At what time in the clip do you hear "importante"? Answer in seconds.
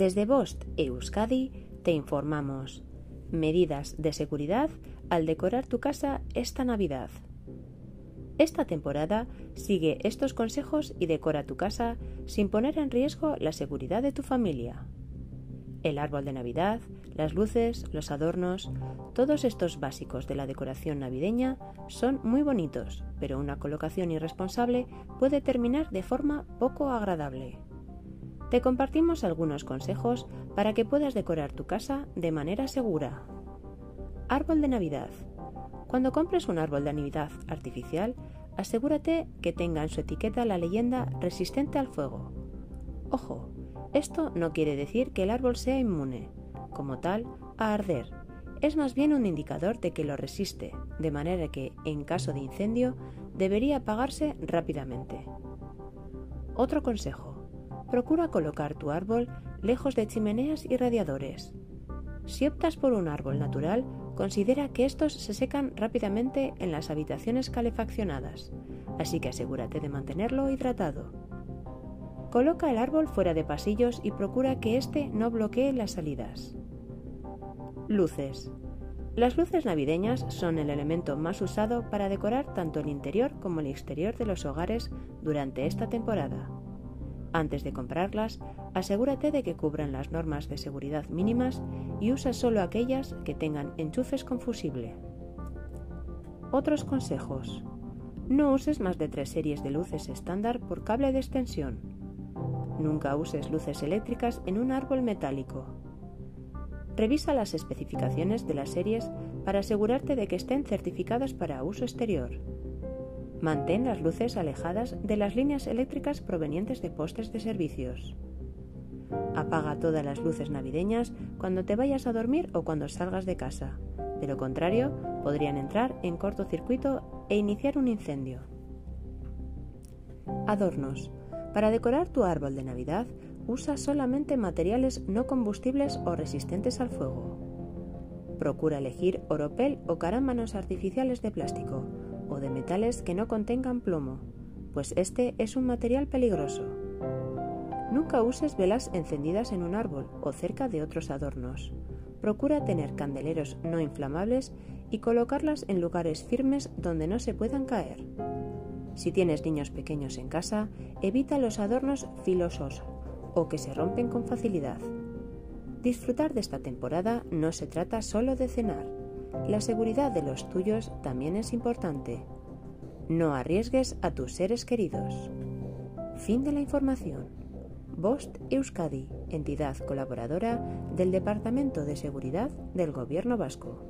171.52-172.24